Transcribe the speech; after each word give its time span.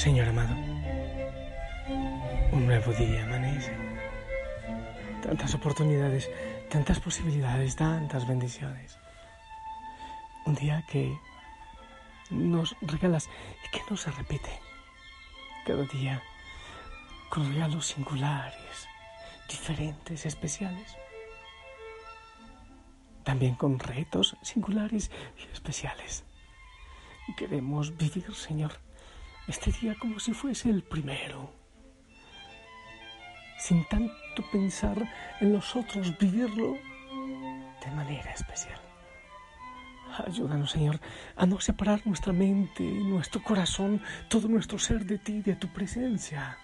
Señor 0.00 0.30
amado, 0.30 0.54
un 2.52 2.64
nuevo 2.64 2.90
día 2.94 3.22
amanece. 3.22 3.70
Tantas 5.22 5.54
oportunidades, 5.54 6.30
tantas 6.70 6.98
posibilidades, 6.98 7.76
tantas 7.76 8.26
bendiciones. 8.26 8.96
Un 10.46 10.54
día 10.54 10.86
que 10.90 11.14
nos 12.30 12.74
regalas 12.80 13.28
y 13.62 13.76
que 13.76 13.82
no 13.90 13.96
se 13.98 14.10
repite. 14.12 14.58
Cada 15.66 15.84
día 15.84 16.22
con 17.28 17.52
regalos 17.52 17.88
singulares, 17.88 18.88
diferentes, 19.50 20.24
especiales. 20.24 20.96
También 23.22 23.54
con 23.54 23.78
retos 23.78 24.38
singulares 24.40 25.10
y 25.36 25.52
especiales. 25.52 26.24
Queremos 27.36 27.98
vivir, 27.98 28.34
Señor, 28.34 28.72
este 29.48 29.72
día 29.72 29.94
como 29.98 30.18
si 30.18 30.32
fuese 30.32 30.70
el 30.70 30.82
primero. 30.82 31.52
Sin 33.58 33.84
tanto 33.88 34.42
pensar 34.50 34.96
en 35.40 35.52
los 35.52 35.76
otros, 35.76 36.16
vivirlo 36.18 36.78
de 37.84 37.90
manera 37.92 38.32
especial. 38.32 38.80
Ayúdanos, 40.26 40.72
Señor, 40.72 41.00
a 41.36 41.46
no 41.46 41.60
separar 41.60 42.00
nuestra 42.04 42.32
mente, 42.32 42.82
nuestro 42.82 43.42
corazón, 43.42 44.02
todo 44.28 44.48
nuestro 44.48 44.78
ser 44.78 45.04
de 45.04 45.18
ti, 45.18 45.40
de 45.40 45.54
tu 45.54 45.68
presencia, 45.68 46.58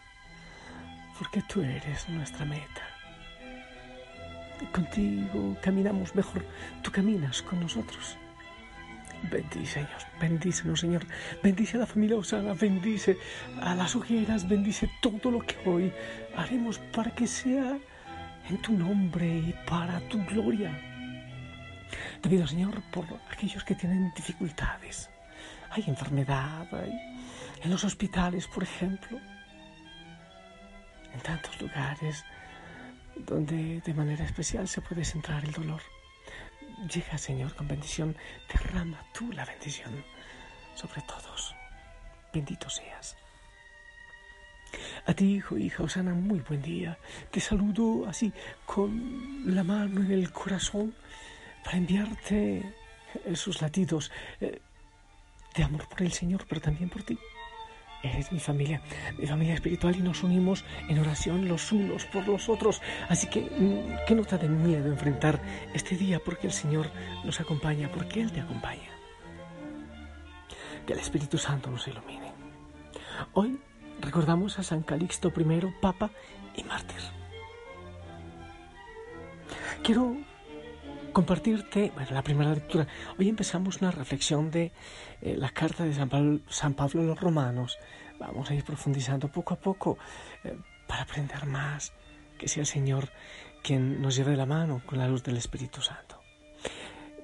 porque 1.19 1.42
tú 1.42 1.62
eres 1.62 2.08
nuestra 2.08 2.44
meta. 2.44 2.82
Contigo 4.72 5.56
caminamos 5.62 6.14
mejor, 6.14 6.44
tú 6.82 6.91
caminas 6.91 7.42
con 7.42 7.60
nosotros. 7.60 8.16
Bendice, 9.22 9.75
Señor, 9.75 10.03
bendícenos, 10.21 10.81
Señor. 10.81 11.06
Bendice 11.43 11.77
a 11.77 11.81
la 11.81 11.87
familia 11.87 12.16
Osana, 12.16 12.54
bendice 12.54 13.16
a 13.60 13.75
las 13.75 13.97
ojeras, 13.97 14.49
bendice 14.49 14.88
todo 15.00 15.31
lo 15.31 15.41
que 15.41 15.56
hoy 15.69 15.93
haremos 16.37 16.78
para 16.78 17.10
que 17.15 17.27
sea 17.27 17.78
en 18.49 18.62
tu 18.62 18.72
nombre 18.72 19.27
y 19.27 19.54
para 19.69 20.00
tu 20.09 20.25
gloria. 20.27 20.71
Te 22.21 22.28
pido, 22.28 22.47
Señor, 22.47 22.82
por 22.93 23.06
aquellos 23.31 23.65
que 23.65 23.75
tienen 23.75 24.12
dificultades. 24.15 25.10
Hay 25.71 25.84
enfermedad, 25.87 26.66
hay 26.72 26.93
en 27.62 27.71
los 27.71 27.84
hospitales, 27.84 28.47
por 28.47 28.62
ejemplo, 28.62 29.19
en 31.12 31.21
tantos 31.21 31.60
lugares 31.60 32.25
donde 33.16 33.81
de 33.81 33.94
manera 33.94 34.25
especial 34.25 34.69
se 34.69 34.81
puede 34.81 35.04
centrar 35.04 35.44
el 35.44 35.53
dolor. 35.53 35.81
Llega, 36.84 37.16
Señor, 37.16 37.54
con 37.54 37.69
bendición. 37.69 38.16
Derrama 38.53 39.03
tú 39.12 39.32
la 39.32 39.44
bendición 39.47 40.04
sobre 40.75 41.00
todos. 41.03 41.54
Bendito 42.32 42.69
seas. 42.69 43.16
A 45.06 45.15
ti, 45.15 45.36
hijo, 45.36 45.56
hija 45.56 45.82
Osana, 45.82 46.12
muy 46.12 46.41
buen 46.41 46.60
día. 46.60 46.98
Te 47.31 47.41
saludo 47.41 48.06
así 48.06 48.31
con 48.66 49.54
la 49.54 49.65
mano 49.65 50.03
en 50.03 50.12
el 50.12 50.31
corazón 50.32 50.94
para 51.65 51.78
enviarte 51.78 52.75
esos 53.25 53.62
latidos 53.62 54.10
eh, 54.41 54.60
de 55.54 55.62
amor 55.62 55.88
por 55.88 56.03
el 56.03 56.12
Señor, 56.12 56.44
pero 56.47 56.60
también 56.60 56.91
por 56.91 57.03
ti. 57.04 57.19
Eres 58.03 58.31
mi 58.31 58.39
familia, 58.39 58.83
mi 59.19 59.27
familia 59.27 59.55
espiritual 59.55 59.97
y 59.97 60.01
nos 60.01 60.23
unimos 60.23 60.65
en 60.89 60.99
oración 60.99 61.49
los 61.49 61.73
unos 61.73 62.05
por 62.07 62.27
los 62.29 62.49
otros. 62.49 62.81
Así 63.09 63.27
que 63.29 63.41
mm, 63.41 64.07
que 64.07 64.15
no 64.15 64.25
te 64.25 64.39
den 64.39 64.62
miedo 64.62 64.87
enfrentar 64.87 65.41
este 65.75 65.97
día 65.97 66.21
porque 66.25 66.47
el 66.47 66.53
Señor 66.53 66.91
nos 67.25 67.41
acompaña, 67.41 67.91
porque 67.91 68.21
Él 68.21 68.33
te 68.33 68.41
acompaña. 68.41 68.91
Que 70.87 70.93
el 70.93 71.01
Espíritu 71.01 71.39
Santo 71.39 71.71
nos 71.71 71.89
ilumine. 71.89 72.33
Hoy 73.33 73.59
recordamos 74.01 74.59
a 74.59 74.63
San 74.63 74.83
Calixto 74.83 75.33
I, 75.37 75.75
Papa 75.81 76.11
y 76.55 76.63
Mártir. 76.65 77.01
Quiero 79.83 80.17
compartirte, 81.16 81.94
la 82.10 82.21
primera 82.21 82.53
lectura. 82.53 82.87
Hoy 83.19 83.31
empezamos 83.31 83.81
una 83.81 83.91
reflexión 83.91 84.50
de 84.50 84.71
eh, 85.22 85.34
la 85.38 85.49
carta 85.49 85.84
de 85.84 85.94
San 85.94 86.10
Pablo, 86.75 87.00
a 87.00 87.04
los 87.04 87.19
romanos. 87.19 87.78
Vamos 88.21 88.50
a 88.50 88.54
ir 88.54 88.62
profundizando 88.65 89.28
poco 89.28 89.54
a 89.54 89.56
poco 89.56 89.97
eh, 90.44 90.59
para 90.87 91.04
aprender 91.04 91.47
más. 91.47 91.94
Que 92.37 92.49
sea 92.49 92.60
el 92.60 92.66
Señor 92.66 93.09
quien 93.62 94.03
nos 94.03 94.15
lleve 94.15 94.37
la 94.37 94.44
mano 94.44 94.82
con 94.84 94.99
la 94.99 95.09
luz 95.09 95.22
del 95.22 95.38
Espíritu 95.38 95.81
Santo. 95.81 96.21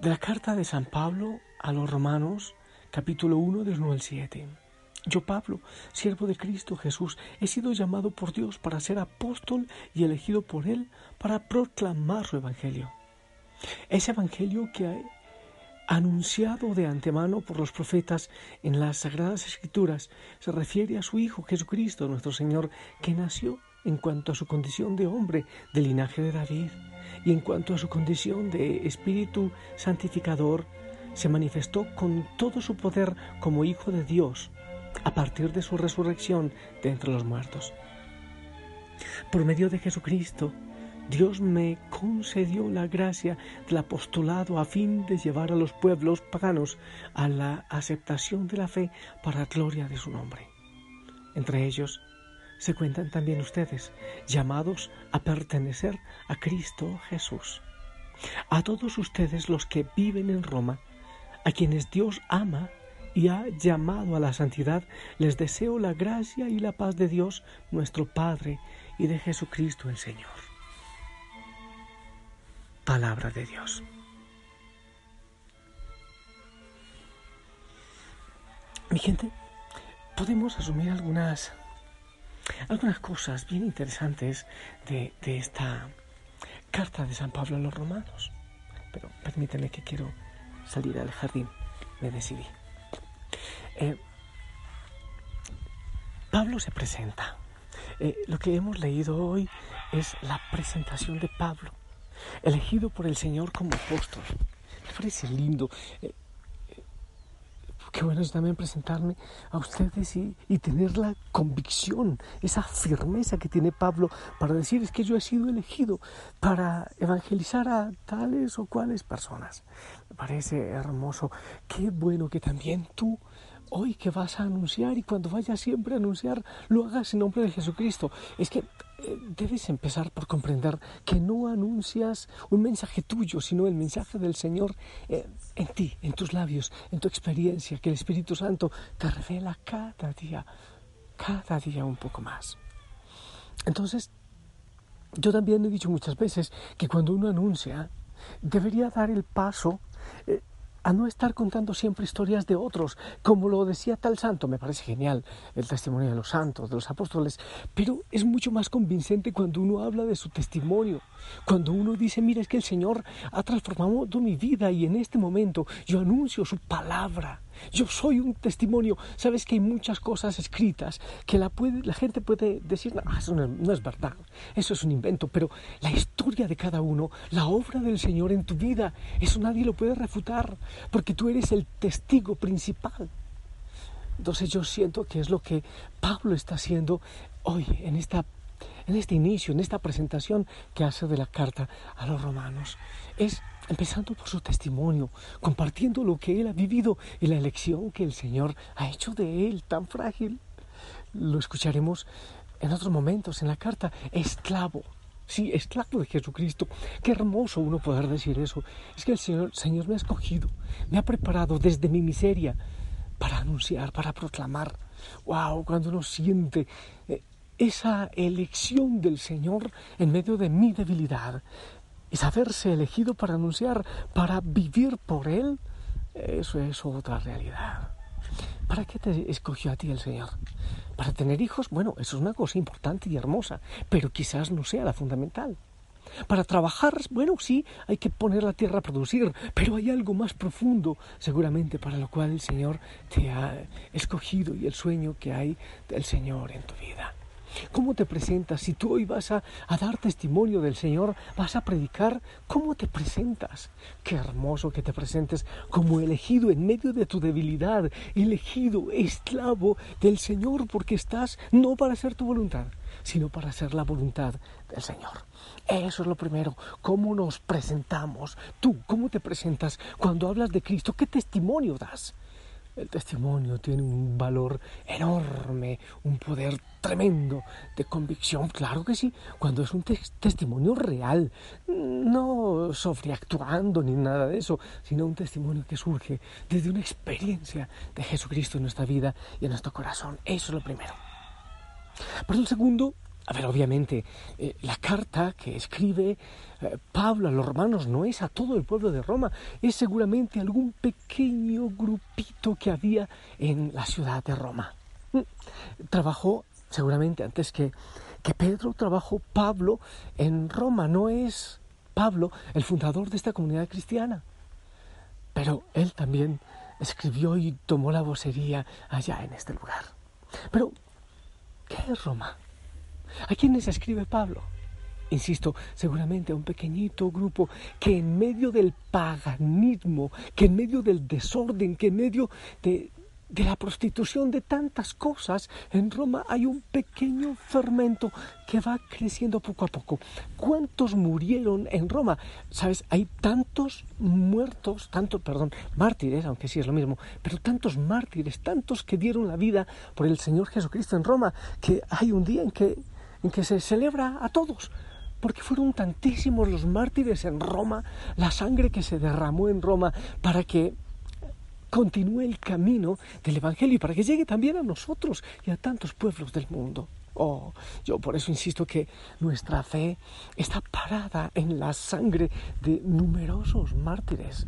De 0.00 0.08
la 0.08 0.16
carta 0.16 0.56
de 0.56 0.64
San 0.64 0.86
Pablo 0.86 1.40
a 1.60 1.70
los 1.70 1.90
romanos, 1.90 2.54
capítulo 2.90 3.36
1, 3.36 3.62
del 3.62 3.78
1 3.78 3.92
al 3.92 4.00
7. 4.00 4.48
Yo, 5.04 5.20
Pablo, 5.20 5.60
siervo 5.92 6.26
de 6.26 6.36
Cristo 6.36 6.76
Jesús, 6.76 7.18
he 7.42 7.46
sido 7.46 7.74
llamado 7.74 8.10
por 8.10 8.32
Dios 8.32 8.58
para 8.58 8.80
ser 8.80 8.98
apóstol 8.98 9.68
y 9.92 10.04
elegido 10.04 10.40
por 10.40 10.66
Él 10.66 10.88
para 11.18 11.46
proclamar 11.46 12.24
su 12.26 12.38
Evangelio 12.38 12.90
ese 13.88 14.12
Evangelio 14.12 14.70
que 14.72 15.02
anunciado 15.86 16.74
de 16.74 16.86
antemano 16.86 17.40
por 17.40 17.58
los 17.58 17.72
profetas 17.72 18.30
en 18.62 18.80
las 18.80 18.98
Sagradas 18.98 19.46
Escrituras 19.46 20.10
se 20.38 20.52
refiere 20.52 20.96
a 20.96 21.02
su 21.02 21.18
Hijo 21.18 21.42
Jesucristo, 21.42 22.08
nuestro 22.08 22.32
Señor, 22.32 22.70
que 23.00 23.12
nació 23.12 23.58
en 23.84 23.96
cuanto 23.96 24.32
a 24.32 24.34
su 24.34 24.46
condición 24.46 24.96
de 24.96 25.06
hombre 25.06 25.44
del 25.74 25.84
linaje 25.84 26.22
de 26.22 26.32
David 26.32 26.70
y 27.24 27.32
en 27.32 27.40
cuanto 27.40 27.74
a 27.74 27.78
su 27.78 27.88
condición 27.88 28.50
de 28.50 28.86
Espíritu 28.86 29.50
Santificador, 29.76 30.66
se 31.14 31.28
manifestó 31.28 31.86
con 31.94 32.26
todo 32.38 32.60
su 32.60 32.76
poder 32.76 33.14
como 33.40 33.64
Hijo 33.64 33.90
de 33.90 34.04
Dios 34.04 34.50
a 35.04 35.14
partir 35.14 35.52
de 35.52 35.62
su 35.62 35.76
resurrección 35.76 36.52
de 36.82 36.90
entre 36.90 37.12
los 37.12 37.24
muertos. 37.24 37.72
Por 39.30 39.44
medio 39.44 39.68
de 39.68 39.78
Jesucristo, 39.78 40.52
Dios 41.10 41.40
me 41.40 41.78
concedió 41.90 42.68
la 42.68 42.86
gracia 42.86 43.36
del 43.66 43.78
apostolado 43.78 44.58
a 44.58 44.64
fin 44.64 45.04
de 45.06 45.18
llevar 45.18 45.52
a 45.52 45.56
los 45.56 45.72
pueblos 45.72 46.20
paganos 46.20 46.78
a 47.12 47.28
la 47.28 47.66
aceptación 47.68 48.46
de 48.46 48.56
la 48.56 48.68
fe 48.68 48.90
para 49.22 49.46
gloria 49.46 49.88
de 49.88 49.96
su 49.96 50.10
nombre. 50.10 50.48
Entre 51.34 51.66
ellos 51.66 52.00
se 52.58 52.74
cuentan 52.74 53.10
también 53.10 53.40
ustedes, 53.40 53.92
llamados 54.26 54.90
a 55.10 55.18
pertenecer 55.18 55.98
a 56.28 56.36
Cristo 56.36 57.00
Jesús. 57.08 57.60
A 58.48 58.62
todos 58.62 58.96
ustedes 58.98 59.48
los 59.48 59.66
que 59.66 59.86
viven 59.96 60.30
en 60.30 60.44
Roma, 60.44 60.78
a 61.44 61.50
quienes 61.50 61.90
Dios 61.90 62.20
ama 62.28 62.70
y 63.14 63.28
ha 63.28 63.48
llamado 63.58 64.14
a 64.14 64.20
la 64.20 64.32
santidad, 64.32 64.84
les 65.18 65.36
deseo 65.36 65.78
la 65.78 65.92
gracia 65.92 66.48
y 66.48 66.60
la 66.60 66.72
paz 66.72 66.96
de 66.96 67.08
Dios 67.08 67.42
nuestro 67.72 68.06
Padre 68.06 68.60
y 68.98 69.08
de 69.08 69.18
Jesucristo 69.18 69.90
el 69.90 69.96
Señor 69.96 70.51
palabra 72.84 73.30
de 73.30 73.46
Dios. 73.46 73.82
Mi 78.90 78.98
gente, 78.98 79.30
podemos 80.16 80.58
asumir 80.58 80.90
algunas 80.90 81.52
algunas 82.68 82.98
cosas 82.98 83.46
bien 83.46 83.64
interesantes 83.64 84.46
de, 84.88 85.12
esta 85.24 85.88
carta 86.70 87.04
de 87.04 87.14
San 87.14 87.30
Pablo 87.30 87.56
a 87.56 87.60
los 87.60 87.74
romanos. 87.74 88.30
Pero 88.92 89.10
permíteme 89.22 89.70
que 89.70 89.82
quiero 89.82 90.12
salir 90.66 90.98
al 90.98 91.10
jardín. 91.10 91.48
Me 92.00 92.10
decidí. 92.10 92.46
Eh, 93.76 93.96
Pablo 96.30 96.58
se 96.58 96.70
presenta. 96.70 97.36
Eh, 98.00 98.16
lo 98.26 98.38
que 98.38 98.54
hemos 98.54 98.78
leído 98.78 99.16
hoy 99.16 99.48
es 99.92 100.16
la 100.22 100.40
presentación 100.50 101.20
de 101.20 101.30
Pablo, 101.38 101.72
elegido 102.42 102.90
por 102.90 103.06
el 103.06 103.16
Señor 103.16 103.52
como 103.52 103.70
apóstol. 103.74 104.22
Me 104.86 104.92
parece 104.94 105.28
lindo. 105.28 105.70
Eh, 106.00 106.12
Qué 107.92 108.04
bueno 108.04 108.22
es 108.22 108.32
también 108.32 108.56
presentarme 108.56 109.16
a 109.50 109.58
ustedes 109.58 110.16
y, 110.16 110.34
tener 110.58 110.96
la 110.96 111.14
convicción, 111.30 112.18
esa 112.40 112.62
firmeza 112.62 113.36
que 113.36 113.50
tiene 113.50 113.70
Pablo 113.70 114.08
para 114.40 114.54
decir 114.54 114.82
es 114.82 114.90
que 114.90 115.04
yo 115.04 115.14
he 115.14 115.20
sido 115.20 115.50
elegido 115.50 116.00
para 116.40 116.90
evangelizar 116.98 117.68
a 117.68 117.92
tales 118.06 118.58
o 118.58 118.64
cuales 118.64 119.02
personas. 119.02 119.62
Me 120.08 120.16
parece 120.16 120.70
hermoso. 120.70 121.30
Qué 121.68 121.90
bueno 121.90 122.30
que 122.30 122.40
también 122.40 122.88
tú 122.94 123.18
hoy 123.72 123.94
que 123.94 124.10
vas 124.10 124.38
a 124.38 124.44
anunciar 124.44 124.98
y 124.98 125.02
cuando 125.02 125.30
vayas 125.30 125.60
siempre 125.60 125.94
a 125.94 125.96
anunciar, 125.96 126.44
lo 126.68 126.84
hagas 126.84 127.14
en 127.14 127.20
nombre 127.20 127.42
de 127.42 127.50
Jesucristo. 127.50 128.10
Es 128.36 128.50
que 128.50 128.58
eh, 128.58 129.18
debes 129.36 129.68
empezar 129.70 130.10
por 130.10 130.26
comprender 130.26 130.78
que 131.04 131.18
no 131.20 131.48
anuncias 131.48 132.28
un 132.50 132.62
mensaje 132.62 133.02
tuyo, 133.02 133.40
sino 133.40 133.66
el 133.66 133.74
mensaje 133.74 134.18
del 134.18 134.34
Señor 134.34 134.74
eh, 135.08 135.26
en 135.56 135.66
ti, 135.68 135.96
en 136.02 136.12
tus 136.12 136.32
labios, 136.32 136.70
en 136.90 137.00
tu 137.00 137.08
experiencia, 137.08 137.78
que 137.78 137.88
el 137.88 137.94
Espíritu 137.94 138.36
Santo 138.36 138.70
te 138.98 139.10
revela 139.10 139.58
cada 139.64 140.12
día, 140.12 140.44
cada 141.16 141.58
día 141.58 141.84
un 141.84 141.96
poco 141.96 142.20
más. 142.20 142.58
Entonces, 143.64 144.10
yo 145.14 145.32
también 145.32 145.64
he 145.64 145.70
dicho 145.70 145.90
muchas 145.90 146.16
veces 146.16 146.52
que 146.76 146.88
cuando 146.88 147.14
uno 147.14 147.28
anuncia, 147.28 147.90
debería 148.42 148.90
dar 148.90 149.10
el 149.10 149.24
paso 149.24 149.80
eh, 150.26 150.42
a 150.82 150.92
no 150.92 151.06
estar 151.06 151.34
contando 151.34 151.74
siempre 151.74 152.04
historias 152.04 152.46
de 152.46 152.56
otros, 152.56 152.98
como 153.22 153.48
lo 153.48 153.64
decía 153.64 153.96
tal 153.96 154.18
santo, 154.18 154.48
me 154.48 154.58
parece 154.58 154.84
genial 154.84 155.24
el 155.54 155.66
testimonio 155.66 156.10
de 156.10 156.16
los 156.16 156.30
santos, 156.30 156.70
de 156.70 156.76
los 156.76 156.90
apóstoles, 156.90 157.38
pero 157.74 158.00
es 158.10 158.24
mucho 158.24 158.50
más 158.50 158.70
convincente 158.70 159.32
cuando 159.32 159.60
uno 159.60 159.82
habla 159.82 160.04
de 160.04 160.16
su 160.16 160.28
testimonio, 160.28 161.00
cuando 161.44 161.72
uno 161.72 161.94
dice, 161.94 162.20
mira, 162.20 162.40
es 162.40 162.48
que 162.48 162.56
el 162.56 162.62
Señor 162.62 163.04
ha 163.30 163.42
transformado 163.42 164.06
mi 164.20 164.36
vida 164.36 164.70
y 164.70 164.84
en 164.84 164.96
este 164.96 165.18
momento 165.18 165.66
yo 165.86 166.00
anuncio 166.00 166.44
su 166.44 166.56
palabra. 166.56 167.40
Yo 167.72 167.86
soy 167.86 168.20
un 168.20 168.34
testimonio. 168.34 168.96
Sabes 169.16 169.44
que 169.44 169.54
hay 169.54 169.60
muchas 169.60 170.00
cosas 170.00 170.38
escritas 170.38 171.00
que 171.26 171.38
la, 171.38 171.50
gente 171.94 172.20
puede 172.20 172.60
decir, 172.60 172.94
no, 172.94 173.02
eso 173.16 173.34
no, 173.34 173.72
es 173.72 173.82
verdad, 173.82 174.14
eso 174.54 174.74
es 174.74 174.84
un 174.84 174.92
invento, 174.92 175.28
pero 175.28 175.50
la 175.80 175.90
historia 175.90 176.48
de 176.48 176.56
cada 176.56 176.80
uno, 176.80 177.10
la 177.30 177.46
obra 177.46 177.80
del 177.80 177.98
Señor 177.98 178.32
en 178.32 178.44
tu 178.44 178.54
vida, 178.54 178.92
eso 179.20 179.40
nadie 179.40 179.64
lo 179.64 179.72
puede 179.72 179.94
refutar, 179.94 180.56
porque 180.90 181.14
tú 181.14 181.28
eres 181.28 181.52
el 181.52 181.66
testigo 181.78 182.34
principal. 182.34 183.08
Entonces 184.18 184.50
yo 184.50 184.62
siento 184.64 185.04
que 185.04 185.20
es 185.20 185.30
lo 185.30 185.40
que 185.40 185.62
Pablo 186.00 186.34
está 186.34 186.56
haciendo 186.56 187.00
hoy 187.42 187.66
en 187.82 187.96
esta 187.96 188.24
en 188.86 188.96
este 188.96 189.14
inicio, 189.14 189.52
en 189.52 189.60
esta 189.60 189.78
presentación 189.78 190.46
que 190.74 190.84
hace 190.84 191.06
de 191.06 191.16
la 191.16 191.26
carta 191.26 191.68
a 191.96 192.06
los 192.06 192.22
romanos. 192.22 192.78
Es 193.16 193.42
empezando 193.68 194.14
por 194.14 194.28
su 194.28 194.40
testimonio, 194.40 195.10
compartiendo 195.40 196.04
lo 196.04 196.18
que 196.18 196.40
él 196.40 196.48
ha 196.48 196.52
vivido 196.52 196.98
y 197.20 197.26
la 197.26 197.36
elección 197.36 197.90
que 197.90 198.04
el 198.04 198.12
Señor 198.12 198.54
ha 198.76 198.88
hecho 198.88 199.12
de 199.12 199.48
él 199.48 199.62
tan 199.64 199.86
frágil. 199.86 200.40
Lo 201.12 201.38
escucharemos 201.38 202.06
en 202.60 202.72
otros 202.72 202.90
momentos 202.90 203.42
en 203.42 203.48
la 203.48 203.56
carta, 203.56 203.92
esclavo. 204.10 204.82
Sí, 205.26 205.50
esclavo 205.52 206.00
de 206.00 206.06
Jesucristo. 206.06 206.68
Qué 207.02 207.12
hermoso 207.12 207.60
uno 207.60 207.78
poder 207.78 208.08
decir 208.08 208.38
eso. 208.38 208.62
Es 208.96 209.04
que 209.04 209.12
el 209.12 209.18
Señor, 209.18 209.54
Señor 209.54 209.86
me 209.88 209.94
ha 209.94 209.96
escogido, 209.96 210.48
me 210.90 210.98
ha 210.98 211.02
preparado 211.02 211.58
desde 211.58 211.88
mi 211.88 212.02
miseria 212.02 212.56
para 213.18 213.38
anunciar, 213.38 213.92
para 213.92 214.12
proclamar. 214.12 214.78
¡Wow! 215.24 215.64
Cuando 215.64 215.88
uno 215.90 216.02
siente 216.02 216.66
eh, 217.08 217.22
esa 217.56 218.10
elección 218.14 219.00
del 219.00 219.18
Señor 219.18 219.70
en 219.98 220.10
medio 220.10 220.36
de 220.36 220.48
mi 220.48 220.72
debilidad, 220.72 221.42
y 222.12 222.16
saberse 222.18 222.74
elegido 222.74 223.14
para 223.14 223.34
anunciar, 223.34 223.84
para 224.12 224.40
vivir 224.42 224.98
por 224.98 225.28
Él, 225.28 225.58
eso 226.12 226.60
es 226.60 226.84
otra 226.84 227.18
realidad. 227.18 227.94
¿Para 228.68 228.84
qué 228.84 228.98
te 228.98 229.30
escogió 229.30 229.72
a 229.72 229.76
ti 229.76 229.90
el 229.90 229.98
Señor? 229.98 230.28
¿Para 230.94 231.12
tener 231.12 231.40
hijos? 231.40 231.70
Bueno, 231.70 231.94
eso 231.96 232.16
es 232.16 232.22
una 232.22 232.34
cosa 232.34 232.58
importante 232.58 233.08
y 233.08 233.16
hermosa, 233.16 233.62
pero 233.88 234.10
quizás 234.10 234.50
no 234.50 234.62
sea 234.62 234.84
la 234.84 234.92
fundamental. 234.92 235.56
Para 236.26 236.44
trabajar, 236.44 236.94
bueno, 237.10 237.36
sí, 237.38 237.64
hay 237.86 237.96
que 237.96 238.10
poner 238.10 238.42
la 238.42 238.52
tierra 238.52 238.80
a 238.80 238.82
producir, 238.82 239.32
pero 239.54 239.76
hay 239.76 239.88
algo 239.88 240.12
más 240.12 240.34
profundo, 240.34 240.98
seguramente, 241.18 241.78
para 241.78 241.96
lo 241.96 242.08
cual 242.08 242.32
el 242.32 242.40
Señor 242.40 242.78
te 243.08 243.30
ha 243.30 243.64
escogido 243.94 244.54
y 244.54 244.66
el 244.66 244.74
sueño 244.74 245.16
que 245.18 245.32
hay 245.32 245.56
del 245.88 246.04
Señor 246.04 246.52
en 246.52 246.62
tu 246.62 246.74
vida. 246.74 247.14
¿Cómo 247.72 247.94
te 247.94 248.06
presentas? 248.06 248.60
Si 248.60 248.74
tú 248.74 248.94
hoy 248.94 249.04
vas 249.04 249.30
a, 249.30 249.42
dar 249.80 249.98
testimonio 249.98 250.60
del 250.60 250.76
Señor, 250.76 251.14
vas 251.36 251.56
a 251.56 251.62
predicar, 251.62 252.22
¿cómo 252.46 252.74
te 252.74 252.86
presentas? 252.86 253.70
Qué 254.02 254.16
hermoso 254.16 254.70
que 254.70 254.82
te 254.82 254.92
presentes 254.92 255.46
como 255.70 256.00
elegido 256.00 256.50
en 256.50 256.66
medio 256.66 256.92
de 256.92 257.06
tu 257.06 257.20
debilidad, 257.20 257.90
elegido, 258.14 258.90
esclavo 258.92 259.76
del 260.00 260.18
Señor, 260.18 260.66
porque 260.66 260.94
estás 260.94 261.38
no 261.50 261.76
para 261.76 261.94
hacer 261.94 262.14
tu 262.14 262.26
voluntad, 262.26 262.66
sino 263.02 263.28
para 263.28 263.50
hacer 263.50 263.74
la 263.74 263.84
voluntad 263.84 264.34
del 264.68 264.82
Señor. 264.82 265.24
Eso 265.66 266.02
es 266.02 266.08
lo 266.08 266.16
primero, 266.16 266.56
cómo 266.80 267.14
nos 267.14 267.38
presentamos. 267.38 268.36
Tú, 268.60 268.76
¿cómo 268.86 269.08
te 269.08 269.20
presentas 269.20 269.78
cuando 269.98 270.28
hablas 270.28 270.50
de 270.50 270.62
Cristo? 270.62 270.92
¿Qué 270.92 271.06
testimonio 271.06 271.78
das? 271.78 272.14
El 272.74 272.88
testimonio 272.88 273.58
tiene 273.58 273.82
un 273.82 274.16
valor 274.16 274.58
enorme, 274.86 275.78
un 276.04 276.18
poder 276.18 276.58
tremendo 276.80 277.42
de 277.76 277.84
convicción, 277.84 278.48
claro 278.48 278.82
que 278.82 278.94
sí, 278.94 279.12
cuando 279.38 279.62
es 279.62 279.74
un 279.74 279.82
testimonio 279.82 280.74
real, 280.74 281.30
no 281.66 282.72
sobreactuando 282.72 283.82
ni 283.82 283.92
nada 283.92 284.26
de 284.26 284.38
eso, 284.38 284.58
sino 284.82 285.04
un 285.04 285.14
testimonio 285.14 285.66
que 285.68 285.76
surge 285.76 286.18
desde 286.48 286.70
una 286.70 286.80
experiencia 286.80 287.68
de 287.94 288.02
Jesucristo 288.02 288.56
en 288.56 288.62
nuestra 288.62 288.86
vida 288.86 289.14
y 289.38 289.44
en 289.44 289.50
nuestro 289.50 289.72
corazón. 289.72 290.18
Eso 290.24 290.46
es 290.46 290.54
lo 290.54 290.60
primero. 290.62 290.94
Pero 292.26 292.40
el 292.40 292.46
segundo 292.46 292.94
a 293.26 293.32
ver, 293.32 293.46
obviamente, 293.46 294.04
eh, 294.38 294.56
la 294.62 294.76
carta 294.76 295.32
que 295.32 295.56
escribe 295.56 296.18
eh, 296.60 296.78
Pablo 296.90 297.28
a 297.28 297.30
los 297.32 297.46
romanos 297.46 297.86
no 297.86 298.04
es 298.04 298.20
a 298.22 298.28
todo 298.28 298.56
el 298.56 298.64
pueblo 298.64 298.90
de 298.90 299.02
Roma, 299.02 299.30
es 299.60 299.76
seguramente 299.76 300.40
algún 300.40 300.72
pequeño 300.72 301.68
grupito 301.68 302.56
que 302.56 302.70
había 302.70 303.08
en 303.38 303.70
la 303.74 303.86
ciudad 303.86 304.24
de 304.24 304.34
Roma. 304.34 304.74
Mm, 305.12 305.20
trabajó 305.88 306.44
seguramente 306.70 307.22
antes 307.22 307.52
que, 307.52 307.72
que 308.22 308.34
Pedro, 308.34 308.72
trabajó 308.72 309.20
Pablo 309.32 309.78
en 310.18 310.48
Roma, 310.48 310.88
no 310.88 311.08
es 311.08 311.60
Pablo 311.94 312.32
el 312.54 312.64
fundador 312.64 313.08
de 313.08 313.16
esta 313.16 313.32
comunidad 313.32 313.68
cristiana, 313.68 314.22
pero 315.32 315.62
él 315.74 315.92
también 315.92 316.40
escribió 316.80 317.36
y 317.36 317.52
tomó 317.66 317.92
la 317.92 318.02
vocería 318.02 318.66
allá 318.88 319.22
en 319.22 319.32
este 319.32 319.54
lugar. 319.54 319.84
Pero, 320.50 320.72
¿qué 321.68 321.92
es 321.92 322.04
Roma? 322.04 322.36
¿A 323.28 323.34
quiénes 323.34 323.68
escribe 323.68 324.06
Pablo? 324.06 324.42
Insisto, 325.10 325.54
seguramente 325.74 326.32
a 326.32 326.36
un 326.36 326.42
pequeñito 326.42 327.10
grupo 327.10 327.48
que 327.78 327.98
en 327.98 328.18
medio 328.18 328.50
del 328.50 328.72
paganismo, 328.90 330.10
que 330.34 330.46
en 330.46 330.56
medio 330.56 330.80
del 330.80 331.06
desorden, 331.06 331.76
que 331.76 331.88
en 331.88 331.96
medio 331.96 332.30
de, 332.62 332.90
de 333.28 333.44
la 333.44 333.56
prostitución, 333.56 334.30
de 334.30 334.40
tantas 334.40 334.94
cosas, 334.94 335.50
en 335.70 335.90
Roma 335.90 336.24
hay 336.28 336.46
un 336.46 336.62
pequeño 336.62 337.34
fermento 337.34 338.10
que 338.46 338.60
va 338.60 338.78
creciendo 338.88 339.40
poco 339.40 339.66
a 339.66 339.68
poco. 339.68 339.98
¿Cuántos 340.36 340.94
murieron 340.94 341.68
en 341.70 341.90
Roma? 341.90 342.16
Sabes, 342.48 342.82
hay 342.88 343.06
tantos 343.20 343.84
muertos, 343.98 344.88
tantos, 344.90 345.20
perdón, 345.20 345.50
mártires, 345.76 346.24
aunque 346.24 346.48
sí 346.48 346.58
es 346.58 346.66
lo 346.66 346.72
mismo, 346.72 346.96
pero 347.20 347.36
tantos 347.36 347.76
mártires, 347.76 348.40
tantos 348.40 348.82
que 348.82 348.96
dieron 348.96 349.28
la 349.28 349.36
vida 349.36 349.66
por 349.94 350.06
el 350.06 350.18
Señor 350.18 350.46
Jesucristo 350.48 350.96
en 350.96 351.04
Roma, 351.04 351.34
que 351.60 351.82
hay 351.90 352.12
un 352.12 352.24
día 352.24 352.42
en 352.42 352.50
que 352.50 352.78
en 353.22 353.30
que 353.30 353.44
se 353.44 353.60
celebra 353.60 354.18
a 354.20 354.28
todos, 354.28 354.70
porque 355.20 355.42
fueron 355.42 355.72
tantísimos 355.72 356.48
los 356.48 356.66
mártires 356.66 357.24
en 357.24 357.40
Roma, 357.40 357.84
la 358.16 358.30
sangre 358.30 358.70
que 358.70 358.82
se 358.82 358.98
derramó 358.98 359.48
en 359.48 359.62
Roma 359.62 359.92
para 360.20 360.44
que 360.44 360.74
continúe 361.70 362.20
el 362.20 362.38
camino 362.38 362.98
del 363.24 363.38
Evangelio 363.38 363.76
y 363.76 363.78
para 363.78 363.94
que 363.94 364.02
llegue 364.02 364.26
también 364.26 364.56
a 364.56 364.62
nosotros 364.62 365.24
y 365.44 365.50
a 365.50 365.56
tantos 365.56 365.94
pueblos 365.94 366.32
del 366.32 366.46
mundo. 366.50 366.88
Oh, 367.14 367.52
yo 367.84 367.98
por 367.98 368.16
eso 368.16 368.30
insisto 368.30 368.66
que 368.66 368.88
nuestra 369.20 369.62
fe 369.62 369.98
está 370.36 370.60
parada 370.60 371.30
en 371.34 371.58
la 371.58 371.72
sangre 371.72 372.30
de 372.60 372.80
numerosos 372.84 373.74
mártires. 373.74 374.46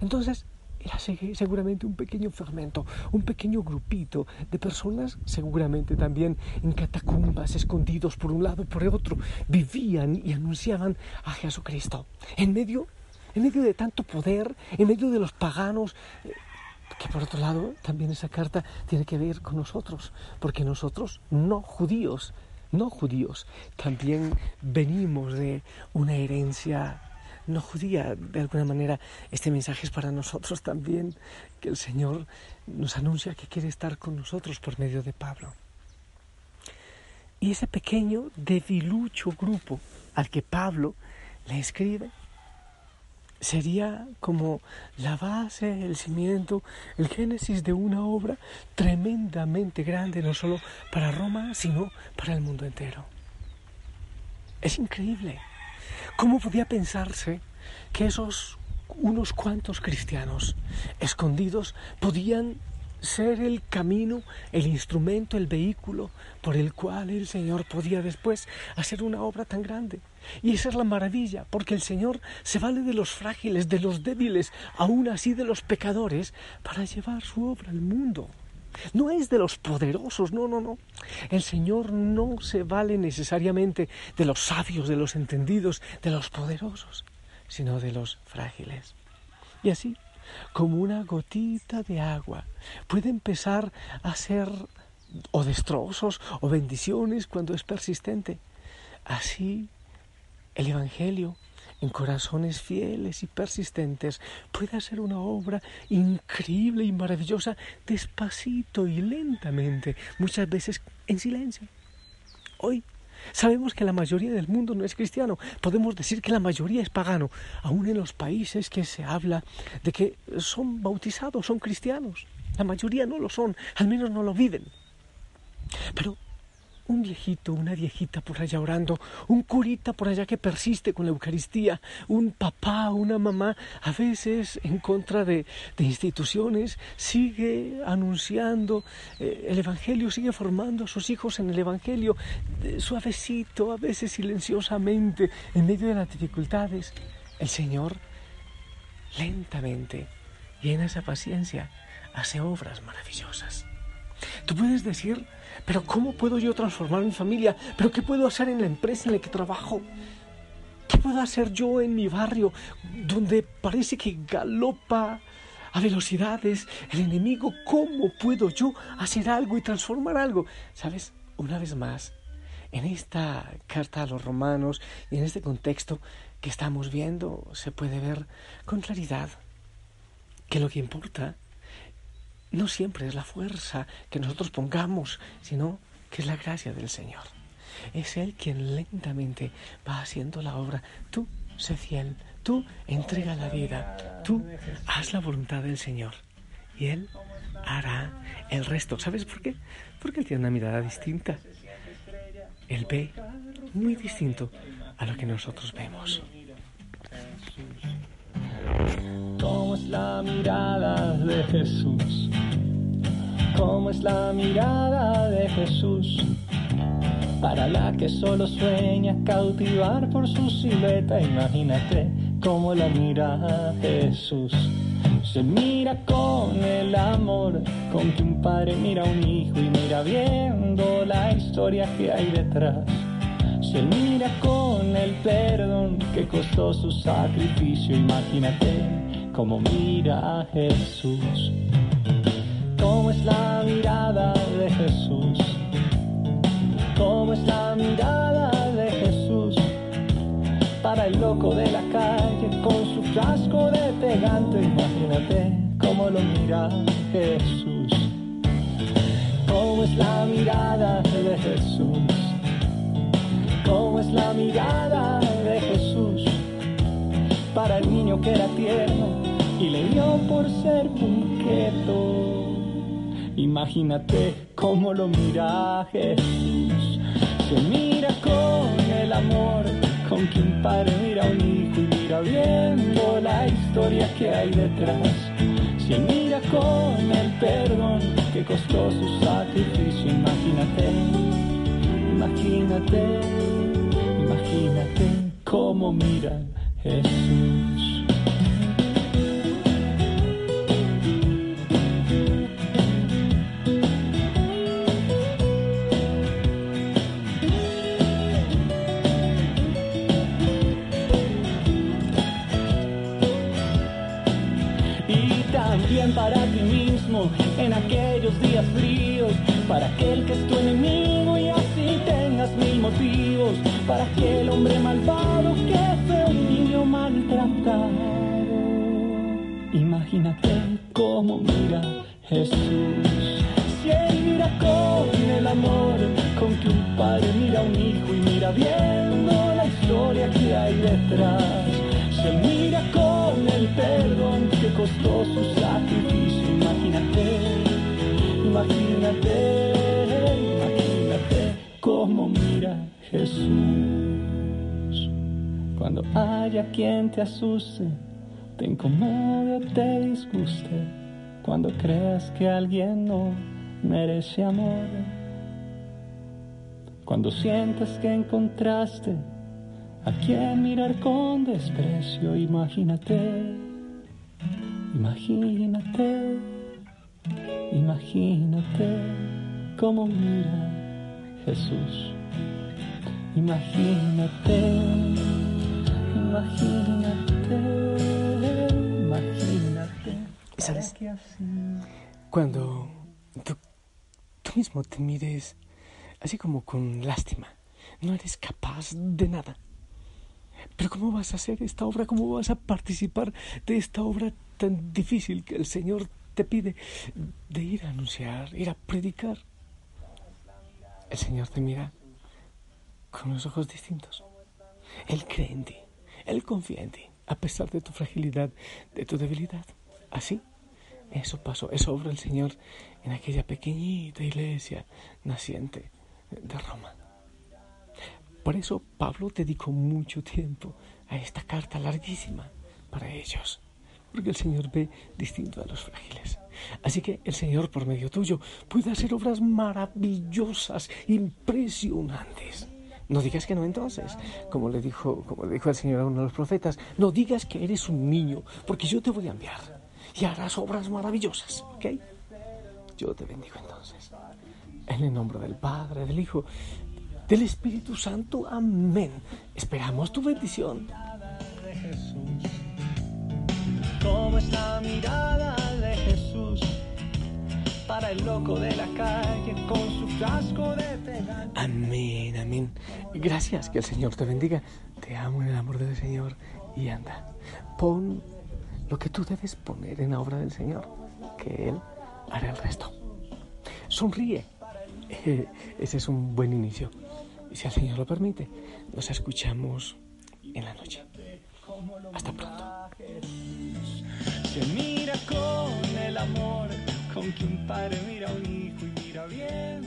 Entonces, 0.00 0.46
era 0.86 0.98
seguramente 1.34 1.84
un 1.84 1.94
pequeño 1.94 2.30
fermento, 2.30 2.86
un 3.12 3.22
pequeño 3.22 3.62
grupito 3.62 4.26
de 4.50 4.58
personas, 4.58 5.18
seguramente 5.24 5.96
también 5.96 6.36
en 6.62 6.72
catacumbas, 6.72 7.54
escondidos 7.56 8.16
por 8.16 8.30
un 8.32 8.42
lado 8.42 8.62
y 8.62 8.66
por 8.66 8.82
el 8.82 8.88
otro, 8.88 9.18
vivían 9.48 10.20
y 10.24 10.32
anunciaban 10.32 10.96
a 11.24 11.32
Jesucristo. 11.32 12.06
En 12.36 12.52
medio, 12.52 12.86
en 13.34 13.42
medio 13.42 13.62
de 13.62 13.74
tanto 13.74 14.02
poder, 14.02 14.54
en 14.78 14.86
medio 14.86 15.10
de 15.10 15.18
los 15.18 15.32
paganos, 15.32 15.96
eh, 16.24 16.32
que 16.98 17.08
por 17.08 17.24
otro 17.24 17.40
lado 17.40 17.74
también 17.82 18.10
esa 18.10 18.28
carta 18.28 18.64
tiene 18.86 19.04
que 19.04 19.18
ver 19.18 19.42
con 19.42 19.56
nosotros, 19.56 20.12
porque 20.38 20.64
nosotros 20.64 21.20
no 21.30 21.60
judíos, 21.62 22.32
no 22.70 22.90
judíos, 22.90 23.46
también 23.74 24.32
venimos 24.62 25.34
de 25.34 25.62
una 25.92 26.14
herencia 26.14 27.05
no 27.46 27.60
judía. 27.60 28.14
De 28.14 28.40
alguna 28.40 28.64
manera, 28.64 29.00
este 29.30 29.50
mensaje 29.50 29.86
es 29.86 29.90
para 29.90 30.10
nosotros 30.10 30.62
también, 30.62 31.14
que 31.60 31.68
el 31.68 31.76
Señor 31.76 32.26
nos 32.66 32.96
anuncia 32.96 33.34
que 33.34 33.46
quiere 33.46 33.68
estar 33.68 33.98
con 33.98 34.16
nosotros 34.16 34.60
por 34.60 34.78
medio 34.78 35.02
de 35.02 35.12
Pablo. 35.12 35.52
Y 37.40 37.50
ese 37.50 37.66
pequeño, 37.66 38.30
debilucho 38.36 39.30
grupo 39.32 39.78
al 40.14 40.30
que 40.30 40.42
Pablo 40.42 40.94
le 41.46 41.58
escribe, 41.58 42.10
sería 43.40 44.08
como 44.20 44.60
la 44.96 45.16
base, 45.16 45.84
el 45.84 45.96
cimiento, 45.96 46.62
el 46.96 47.08
génesis 47.08 47.62
de 47.62 47.72
una 47.72 48.04
obra 48.04 48.38
tremendamente 48.74 49.82
grande, 49.82 50.22
no 50.22 50.34
solo 50.34 50.60
para 50.90 51.12
Roma, 51.12 51.54
sino 51.54 51.90
para 52.16 52.34
el 52.34 52.40
mundo 52.40 52.64
entero. 52.64 53.04
Es 54.62 54.78
increíble. 54.78 55.38
¿Cómo 56.16 56.40
podía 56.40 56.66
pensarse 56.66 57.40
que 57.92 58.06
esos 58.06 58.58
unos 58.88 59.32
cuantos 59.32 59.80
cristianos 59.80 60.56
escondidos 61.00 61.74
podían 62.00 62.56
ser 63.00 63.40
el 63.40 63.62
camino, 63.68 64.22
el 64.52 64.66
instrumento, 64.66 65.36
el 65.36 65.46
vehículo 65.46 66.10
por 66.40 66.56
el 66.56 66.72
cual 66.72 67.10
el 67.10 67.26
Señor 67.26 67.64
podía 67.66 68.02
después 68.02 68.48
hacer 68.74 69.02
una 69.02 69.22
obra 69.22 69.44
tan 69.44 69.62
grande. 69.62 70.00
Y 70.42 70.54
esa 70.54 70.70
es 70.70 70.74
la 70.74 70.84
maravilla, 70.84 71.46
porque 71.50 71.74
el 71.74 71.82
Señor 71.82 72.20
se 72.42 72.58
vale 72.58 72.82
de 72.82 72.94
los 72.94 73.10
frágiles, 73.10 73.68
de 73.68 73.80
los 73.80 74.02
débiles, 74.02 74.52
aún 74.76 75.08
así 75.08 75.34
de 75.34 75.44
los 75.44 75.60
pecadores, 75.60 76.34
para 76.62 76.84
llevar 76.84 77.22
su 77.22 77.44
obra 77.44 77.70
al 77.70 77.80
mundo. 77.80 78.28
No 78.92 79.10
es 79.10 79.28
de 79.28 79.38
los 79.38 79.58
poderosos, 79.58 80.32
no, 80.32 80.48
no, 80.48 80.60
no. 80.60 80.78
El 81.30 81.42
Señor 81.42 81.92
no 81.92 82.40
se 82.40 82.62
vale 82.62 82.98
necesariamente 82.98 83.88
de 84.16 84.24
los 84.24 84.40
sabios, 84.40 84.88
de 84.88 84.96
los 84.96 85.16
entendidos, 85.16 85.82
de 86.02 86.10
los 86.10 86.30
poderosos, 86.30 87.04
sino 87.48 87.80
de 87.80 87.92
los 87.92 88.18
frágiles. 88.24 88.94
Y 89.62 89.70
así, 89.70 89.96
como 90.52 90.76
una 90.76 91.04
gotita 91.04 91.82
de 91.82 92.00
agua, 92.00 92.44
puede 92.86 93.08
empezar 93.08 93.72
a 94.02 94.14
ser 94.14 94.50
o 95.30 95.44
destrozos 95.44 96.20
o 96.40 96.48
bendiciones 96.48 97.26
cuando 97.26 97.54
es 97.54 97.62
persistente. 97.62 98.38
Así, 99.04 99.68
el 100.54 100.68
Evangelio 100.68 101.36
en 101.80 101.88
corazones 101.88 102.60
fieles 102.60 103.22
y 103.22 103.26
persistentes 103.26 104.20
puede 104.52 104.76
hacer 104.76 105.00
una 105.00 105.18
obra 105.18 105.62
increíble 105.88 106.84
y 106.84 106.92
maravillosa 106.92 107.56
despacito 107.86 108.86
y 108.86 109.02
lentamente, 109.02 109.96
muchas 110.18 110.48
veces 110.48 110.82
en 111.06 111.18
silencio. 111.18 111.68
Hoy 112.58 112.82
Sabemos 113.32 113.74
que 113.74 113.84
la 113.84 113.92
mayoría 113.92 114.30
del 114.30 114.46
mundo 114.46 114.74
no 114.74 114.84
es 114.84 114.94
cristiano. 114.94 115.38
Podemos 115.60 115.96
decir 115.96 116.22
que 116.22 116.30
la 116.30 116.38
mayoría 116.38 116.82
es 116.82 116.90
pagano, 116.90 117.30
aún 117.62 117.88
en 117.88 117.96
los 117.96 118.12
países 118.12 118.70
que 118.70 118.84
se 118.84 119.04
habla 119.04 119.42
de 119.82 119.92
que 119.92 120.16
son 120.38 120.82
bautizados, 120.82 121.46
son 121.46 121.58
cristianos. 121.58 122.26
La 122.58 122.64
mayoría 122.64 123.06
no 123.06 123.18
lo 123.18 123.28
son, 123.28 123.56
al 123.76 123.88
menos 123.88 124.10
no 124.10 124.22
lo 124.22 124.32
viven. 124.32 124.64
Pero 125.94 126.16
un 126.88 127.02
viejito, 127.02 127.52
una 127.52 127.74
viejita 127.74 128.20
por 128.20 128.40
allá 128.40 128.60
orando, 128.60 128.98
un 129.28 129.42
curita 129.42 129.92
por 129.92 130.08
allá 130.08 130.26
que 130.26 130.38
persiste 130.38 130.92
con 130.92 131.06
la 131.06 131.10
Eucaristía, 131.10 131.80
un 132.08 132.32
papá, 132.32 132.90
una 132.90 133.18
mamá, 133.18 133.56
a 133.82 133.92
veces 133.92 134.60
en 134.62 134.78
contra 134.78 135.24
de, 135.24 135.46
instituciones, 135.78 136.78
sigue 136.96 137.80
anunciando 137.86 138.84
eh, 139.18 139.46
el 139.48 139.58
Evangelio, 139.58 140.10
sigue 140.10 140.32
formando 140.32 140.84
a 140.84 140.88
sus 140.88 141.10
hijos 141.10 141.38
en 141.38 141.50
el 141.50 141.58
Evangelio, 141.58 142.16
suavecito, 142.78 143.72
a 143.72 143.76
veces 143.76 144.12
silenciosamente, 144.12 145.30
en 145.54 145.66
medio 145.66 145.88
de 145.88 145.94
las 145.94 146.10
dificultades. 146.10 146.92
El 147.38 147.48
Señor 147.48 147.96
lentamente 149.18 150.06
llena 150.62 150.86
esa 150.86 151.02
paciencia, 151.02 151.70
hace 152.14 152.40
obras 152.40 152.82
maravillosas. 152.82 153.66
Tú 154.46 154.56
puedes 154.56 154.84
decir, 154.84 155.26
pero 155.66 155.84
¿cómo 155.84 156.12
puedo 156.12 156.38
yo 156.38 156.54
transformar 156.54 157.02
mi 157.02 157.10
familia? 157.10 157.56
¿Pero 157.76 157.90
qué 157.90 158.00
puedo 158.00 158.26
hacer 158.26 158.48
en 158.48 158.60
la 158.60 158.66
empresa 158.66 159.08
en 159.08 159.16
la 159.16 159.20
que 159.20 159.28
trabajo? 159.28 159.82
¿Qué 160.88 160.96
puedo 160.98 161.20
hacer 161.20 161.52
yo 161.52 161.80
en 161.80 161.94
mi 161.94 162.06
barrio 162.06 162.52
donde 163.04 163.42
parece 163.42 163.96
que 163.96 164.16
galopa 164.26 165.20
a 165.72 165.80
velocidades 165.80 166.68
el 166.92 167.00
enemigo? 167.00 167.52
¿Cómo 167.64 168.12
puedo 168.20 168.48
yo 168.48 168.74
hacer 168.96 169.28
algo 169.28 169.58
y 169.58 169.62
transformar 169.62 170.16
algo? 170.16 170.46
¿Sabes? 170.72 171.12
Una 171.36 171.58
vez 171.58 171.74
más, 171.74 172.12
en 172.70 172.84
esta 172.84 173.52
carta 173.66 174.02
a 174.02 174.06
los 174.06 174.24
romanos 174.24 174.80
y 175.10 175.16
en 175.16 175.24
este 175.24 175.42
contexto 175.42 175.98
que 176.40 176.48
estamos 176.48 176.92
viendo, 176.92 177.50
se 177.54 177.72
puede 177.72 177.98
ver 177.98 178.26
con 178.64 178.80
claridad 178.80 179.30
que 180.48 180.60
lo 180.60 180.68
que 180.68 180.78
importa 180.78 181.34
no 182.50 182.68
siempre 182.68 183.06
es 183.06 183.14
la 183.14 183.24
fuerza 183.24 183.86
que 184.10 184.20
nosotros 184.20 184.50
pongamos, 184.50 185.20
sino 185.42 185.78
que 186.10 186.22
es 186.22 186.28
la 186.28 186.36
gracia 186.36 186.72
del 186.72 186.88
Señor. 186.88 187.24
Es 187.92 188.16
Él 188.16 188.34
quien 188.34 188.74
lentamente 188.74 189.50
va 189.86 190.00
haciendo 190.00 190.42
la 190.42 190.56
obra. 190.56 190.82
Tú 191.10 191.26
sé 191.56 191.76
fiel, 191.76 192.16
tú 192.42 192.64
entrega 192.86 193.34
la 193.34 193.48
vida, 193.48 194.22
tú 194.24 194.44
haz 194.86 195.12
la 195.12 195.20
voluntad 195.20 195.62
del 195.62 195.78
Señor 195.78 196.14
y 196.78 196.86
Él 196.86 197.08
hará 197.64 198.12
el 198.50 198.64
resto. 198.64 198.98
¿Sabes 198.98 199.24
por 199.24 199.40
qué? 199.42 199.54
Porque 200.00 200.20
Él 200.20 200.26
tiene 200.26 200.40
una 200.40 200.50
mirada 200.50 200.80
distinta. 200.80 201.38
Él 202.68 202.86
ve 202.88 203.12
muy 203.74 203.96
distinto 203.96 204.50
a 204.96 205.06
lo 205.06 205.16
que 205.16 205.26
nosotros 205.26 205.72
vemos. 205.72 206.22
¿Cómo 209.48 209.76
es 209.76 209.88
la 209.88 210.22
mirada 210.24 211.12
de 211.18 211.44
Jesús? 211.44 212.28
¿Cómo 213.56 213.90
es 213.90 214.02
la 214.02 214.32
mirada 214.34 215.30
de 215.30 215.48
Jesús? 215.50 216.24
Para 217.40 217.68
la 217.68 217.92
que 217.92 218.08
solo 218.08 218.48
sueña 218.48 219.16
cautivar 219.24 220.10
por 220.10 220.26
su 220.26 220.50
silueta, 220.50 221.20
imagínate 221.20 222.10
cómo 222.42 222.74
la 222.74 222.88
mira 222.88 223.72
Jesús. 223.80 224.52
Se 225.22 225.44
mira 225.44 225.96
con 226.06 226.56
el 226.64 226.92
amor 226.96 227.62
con 227.92 228.10
que 228.12 228.24
un 228.24 228.42
padre 228.42 228.74
mira 228.74 229.04
a 229.04 229.06
un 229.06 229.22
hijo 229.22 229.60
y 229.60 229.70
mira 229.70 230.02
viendo 230.02 231.04
la 231.06 231.32
historia 231.32 231.88
que 231.96 232.10
hay 232.10 232.32
detrás. 232.32 232.84
Se 233.60 233.80
mira 233.80 234.28
con 234.40 234.96
el 234.96 235.12
perdón 235.22 235.98
que 236.12 236.26
costó 236.26 236.74
su 236.74 236.90
sacrificio, 236.90 237.96
imagínate 237.96 239.05
cómo 239.36 239.60
mira 239.60 240.46
Jesús. 240.54 241.52
Cómo 242.80 243.10
es 243.10 243.22
la 243.22 243.62
mirada 243.66 244.32
de 244.58 244.70
Jesús, 244.70 245.38
cómo 246.96 247.34
es 247.34 247.40
la 247.40 247.74
mirada 247.76 248.50
de 248.72 248.90
Jesús. 248.90 249.54
Para 250.82 251.06
el 251.06 251.20
loco 251.20 251.54
de 251.54 251.70
la 251.70 251.82
calle 251.92 252.62
con 252.62 252.82
su 252.94 253.02
frasco 253.12 253.70
de 253.70 253.92
pegante, 254.00 254.62
imagínate 254.62 255.52
cómo 255.80 256.08
lo 256.08 256.20
mira 256.20 256.70
Jesús, 257.12 257.92
cómo 259.46 259.84
es 259.84 259.94
la 259.96 260.24
mirada 260.24 261.02
de 261.02 261.36
Jesús, 261.36 261.98
cómo 263.66 264.00
es 264.00 264.06
la 264.06 264.32
mirada 264.32 265.20
de 265.20 265.60
Jesús. 265.60 266.24
Para 267.54 267.78
el 267.78 267.90
niño 267.90 268.20
que 268.20 268.36
le 268.36 268.48
dio 268.48 268.85
por 270.36 270.50
ser 270.62 270.88
punqueto. 270.88 271.96
Imagínate 273.36 274.34
cómo 274.54 274.92
lo 274.92 275.08
mira 275.08 275.86
Jesús. 275.90 277.00
Se 277.48 277.60
mira 277.70 278.08
con 278.20 278.68
el 279.02 279.12
amor 279.12 279.64
con 280.10 280.26
quien 280.26 280.60
padre 280.62 280.92
mira 281.02 281.24
a 281.24 281.30
un 281.30 281.40
hijo 281.40 281.80
y 281.80 281.86
mira 281.96 282.20
viendo 282.20 283.20
la 283.22 283.46
historia 283.46 284.12
que 284.18 284.28
hay 284.28 284.50
detrás. 284.50 285.14
Se 285.86 285.98
mira 285.98 286.38
con 286.50 287.10
el 287.10 287.30
perdón 287.40 288.00
que 288.34 288.44
costó 288.44 288.90
su 288.90 289.08
sacrificio. 289.24 290.10
Imagínate, 290.20 290.86
imagínate, 292.14 293.02
imagínate 294.24 295.04
cómo 295.44 295.92
mira 295.92 296.42
Jesús. 296.82 297.75
Jesús. 333.82 334.24
Mira 334.24 334.50
con 334.58 335.08
el 335.30 335.46
amor 335.46 335.96
con 336.38 336.54
que 336.56 336.68
un 336.68 336.96
padre 336.96 337.28
mira 337.38 337.60
a 337.60 337.62
un 337.62 337.74
hijo 337.74 338.14
y 338.14 338.20
mira 338.30 338.50
viendo 338.50 339.32
la 339.56 339.66
historia 339.66 340.30
que 340.30 340.54
hay 340.54 340.74
detrás. 340.76 341.66
Él 342.24 342.38
mira 342.42 342.82
con 342.92 343.48
el 343.48 343.68
perdón 343.68 344.48
que 344.60 344.68
costó 344.74 345.24
su 345.24 345.44
sacrificio, 345.60 346.44
imagínate, 346.58 347.24
imagínate, 348.44 349.72
imagínate 350.56 351.54
cómo 351.80 352.28
mira 352.28 352.76
Jesús. 353.10 353.46
Cuando 355.78 356.02
haya 356.14 356.68
quien 356.72 357.10
te 357.10 357.22
asuste, 357.22 357.84
te 358.56 358.66
incomode 358.66 359.56
o 359.56 359.60
te 359.72 360.00
disguste, 360.00 361.05
cuando 361.46 361.70
creas 361.78 362.30
que 362.32 362.48
alguien 362.48 363.04
no 363.04 363.30
merece 363.84 364.42
amor, 364.42 364.88
cuando 367.04 367.30
sientas 367.30 367.88
que 368.00 368.12
encontraste 368.12 369.16
a 370.04 370.10
quien 370.12 370.60
mirar 370.60 370.98
con 370.98 371.44
desprecio, 371.44 372.34
imagínate, 372.34 373.54
imagínate, 374.92 376.36
imagínate 377.70 378.88
cómo 379.78 380.06
mira 380.06 380.68
Jesús. 381.44 382.12
Imagínate, 383.36 384.80
imagínate, 386.16 387.60
imagínate. 389.06 389.45
¿Sabes? 390.58 390.94
Cuando 392.30 392.90
tú, 393.44 393.56
tú 394.42 394.52
mismo 394.56 394.82
te 394.82 394.98
mires 394.98 395.56
así 396.20 396.38
como 396.38 396.62
con 396.62 397.04
lástima, 397.06 397.48
no 398.00 398.14
eres 398.14 398.36
capaz 398.36 398.90
de 398.94 399.28
nada. 399.28 399.58
Pero 400.76 400.90
¿cómo 400.90 401.12
vas 401.12 401.32
a 401.32 401.36
hacer 401.36 401.62
esta 401.62 401.84
obra? 401.84 402.06
¿Cómo 402.06 402.34
vas 402.34 402.50
a 402.50 402.54
participar 402.54 403.32
de 403.66 403.76
esta 403.76 404.02
obra 404.02 404.32
tan 404.56 404.92
difícil 404.92 405.44
que 405.44 405.56
el 405.56 405.66
Señor 405.66 406.08
te 406.34 406.44
pide 406.44 406.76
de 407.48 407.62
ir 407.62 407.84
a 407.84 407.90
anunciar, 407.90 408.54
ir 408.54 408.70
a 408.70 408.74
predicar? 408.74 409.38
El 411.10 411.18
Señor 411.18 411.48
te 411.48 411.60
mira 411.60 411.92
con 413.10 413.32
los 413.32 413.46
ojos 413.46 413.68
distintos. 413.68 414.24
Él 415.08 415.24
cree 415.26 415.52
en 415.52 415.64
ti, 415.64 415.76
Él 416.24 416.42
confía 416.44 416.82
en 416.82 416.90
ti, 416.90 417.04
a 417.26 417.34
pesar 417.34 417.70
de 417.70 417.80
tu 417.80 417.92
fragilidad, 417.92 418.50
de 418.94 419.04
tu 419.04 419.18
debilidad. 419.18 419.64
Así, 420.10 420.40
eso 421.10 421.42
pasó, 421.42 421.70
eso 421.70 421.94
obra 421.94 422.10
el 422.10 422.18
Señor 422.18 422.52
en 423.04 423.12
aquella 423.12 423.46
pequeñita 423.46 424.22
iglesia 424.22 424.84
naciente 425.24 425.90
de 426.30 426.58
Roma. 426.58 426.94
Por 428.42 428.56
eso 428.56 428.82
Pablo 428.98 429.28
dedicó 429.34 429.70
mucho 429.72 430.22
tiempo 430.22 430.74
a 431.08 431.16
esta 431.16 431.42
carta 431.42 431.78
larguísima 431.78 432.50
para 432.90 433.08
ellos, 433.08 433.60
porque 434.12 434.30
el 434.30 434.36
Señor 434.36 434.70
ve 434.70 434.88
distinto 435.16 435.62
a 435.62 435.66
los 435.66 435.82
frágiles. 435.84 436.38
Así 436.82 437.00
que 437.00 437.20
el 437.24 437.34
Señor, 437.34 437.70
por 437.70 437.86
medio 437.86 438.10
tuyo, 438.10 438.40
puede 438.68 438.90
hacer 438.90 439.12
obras 439.14 439.40
maravillosas, 439.40 440.88
impresionantes. 441.06 442.68
No 443.08 443.20
digas 443.20 443.46
que 443.46 443.54
no 443.54 443.64
entonces, 443.64 444.16
como 444.50 444.68
le 444.68 444.80
dijo, 444.80 445.22
como 445.24 445.44
le 445.44 445.54
dijo 445.54 445.68
el 445.68 445.76
Señor 445.76 446.00
a 446.00 446.06
uno 446.06 446.18
de 446.18 446.24
los 446.24 446.32
profetas, 446.32 446.78
no 446.98 447.12
digas 447.12 447.46
que 447.46 447.62
eres 447.62 447.88
un 447.88 448.10
niño, 448.10 448.42
porque 448.66 448.86
yo 448.86 449.00
te 449.00 449.10
voy 449.10 449.28
a 449.28 449.32
enviar 449.32 449.75
y 450.18 450.24
harás 450.24 450.56
obras 450.58 450.88
maravillosas, 450.88 451.62
¿ok? 451.74 451.86
Yo 452.96 453.14
te 453.14 453.24
bendigo 453.24 453.56
entonces. 453.60 454.10
En 454.86 455.02
el 455.02 455.12
nombre 455.12 455.38
del 455.38 455.56
Padre, 455.56 456.06
del 456.06 456.18
Hijo, 456.18 456.44
del 457.28 457.42
Espíritu 457.42 457.94
Santo. 457.96 458.46
Amén. 458.48 459.10
Esperamos 459.54 460.12
tu 460.12 460.22
bendición. 460.22 460.86
de 460.86 461.74
Jesús. 461.74 462.50
Como 464.02 464.38
es 464.38 464.50
la 464.50 464.80
mirada 464.80 465.56
de 465.80 465.96
Jesús 465.96 466.60
para 467.86 468.10
el 468.10 468.24
loco 468.24 468.58
de 468.58 468.74
la 468.76 468.86
calle 468.96 469.54
con 469.68 469.78
su 469.78 470.08
frasco 470.18 470.74
de 470.76 470.98
pegante. 470.98 471.60
Amén, 471.60 472.36
amén. 472.36 472.72
Gracias, 473.14 473.68
que 473.68 473.78
el 473.78 473.84
Señor 473.84 474.14
te 474.14 474.24
bendiga. 474.24 474.62
Te 475.00 475.16
amo 475.16 475.42
en 475.42 475.48
el 475.48 475.56
amor 475.56 475.78
del 475.78 475.96
Señor 475.96 476.36
y 476.76 476.88
anda. 476.88 477.32
Pon 477.78 478.22
lo 478.88 478.98
que 478.98 479.08
tú 479.08 479.24
debes 479.24 479.56
poner 479.56 480.00
en 480.00 480.12
la 480.12 480.20
obra 480.20 480.38
del 480.38 480.50
Señor, 480.50 480.86
que 481.38 481.68
Él 481.68 481.80
hará 482.30 482.50
el 482.50 482.56
resto. 482.56 482.92
Sonríe. 483.88 484.44
Ese 485.78 485.96
es 485.96 486.08
un 486.08 486.34
buen 486.34 486.52
inicio. 486.52 486.90
Y 487.50 487.56
si 487.56 487.66
el 487.66 487.72
Señor 487.72 487.98
lo 487.98 488.06
permite, 488.06 488.48
nos 488.92 489.10
escuchamos 489.10 489.96
en 490.42 490.64
la 490.64 490.74
noche. 490.74 491.04
Hasta 492.12 492.32
pronto. 492.32 492.64
Se 494.48 494.66
mira 494.74 495.14
con 495.28 495.98
el 495.98 496.16
amor 496.16 496.68
con 497.12 497.32
que 497.32 497.44
un 497.44 497.66
padre 497.66 497.98
mira 498.06 498.28
a 498.28 498.32
un 498.32 498.44
hijo 498.44 498.86
y 498.86 499.00
mira 499.00 499.26
bien 499.26 499.85